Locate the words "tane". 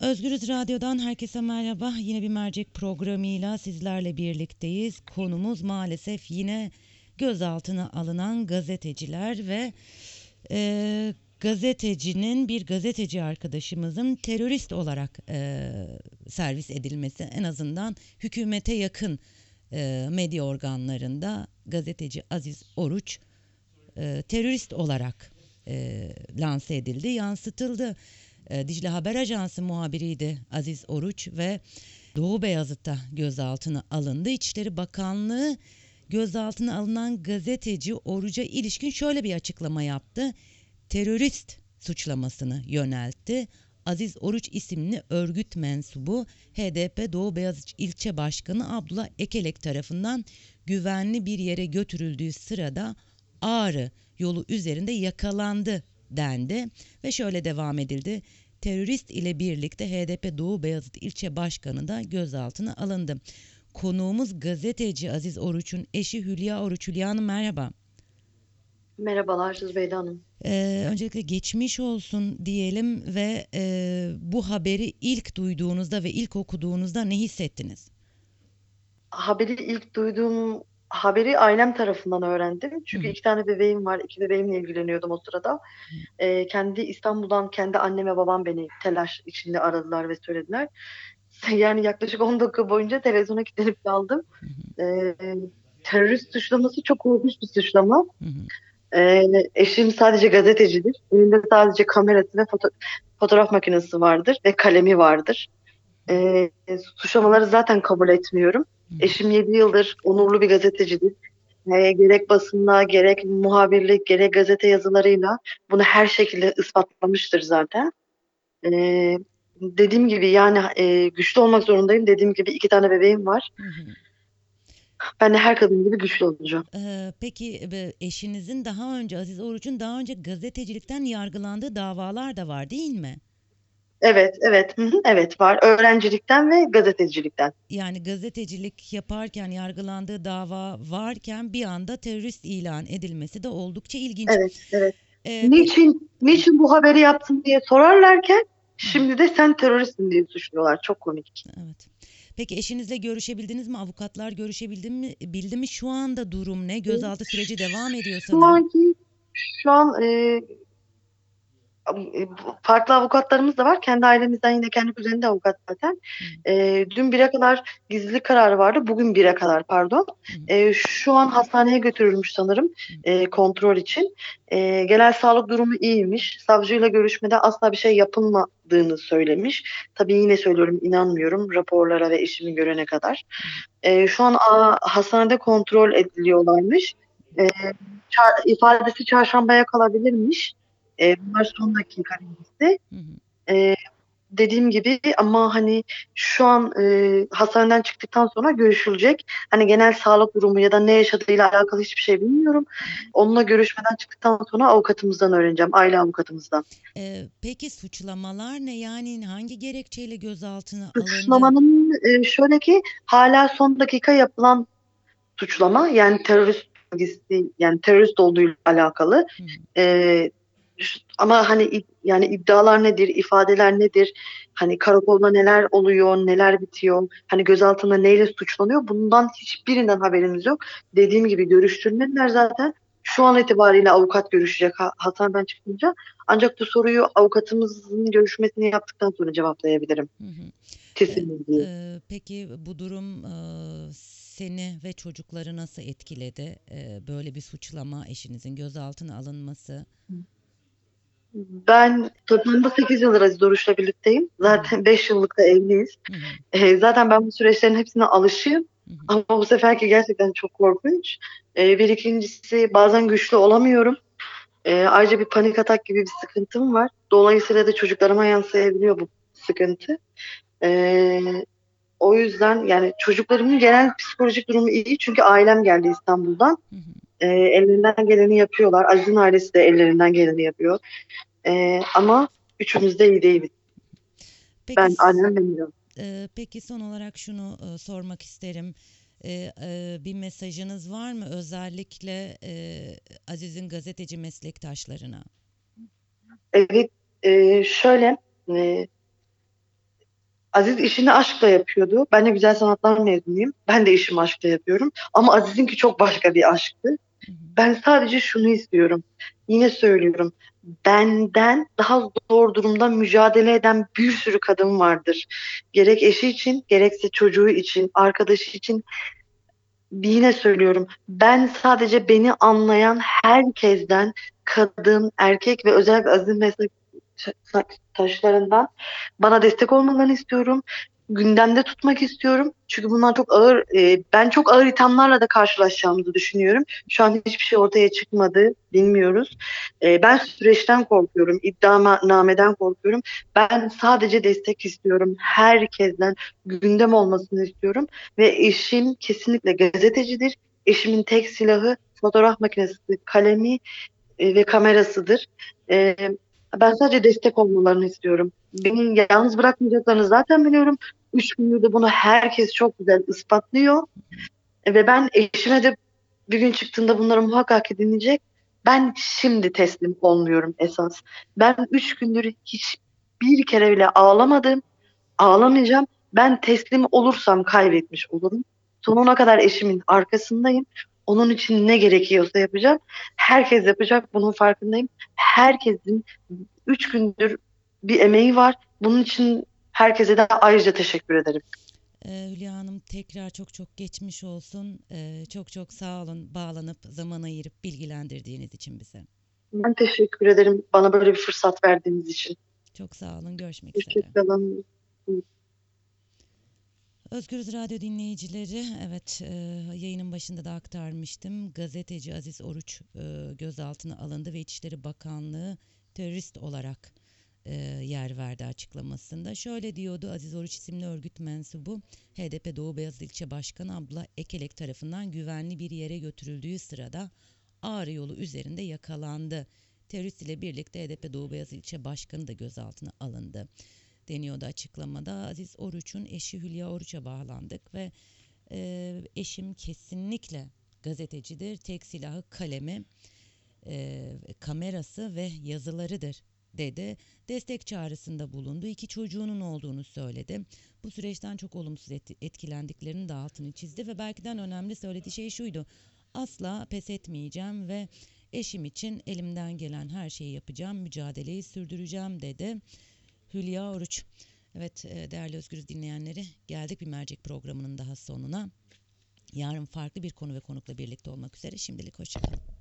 83.22-83.46, 122.68-122.90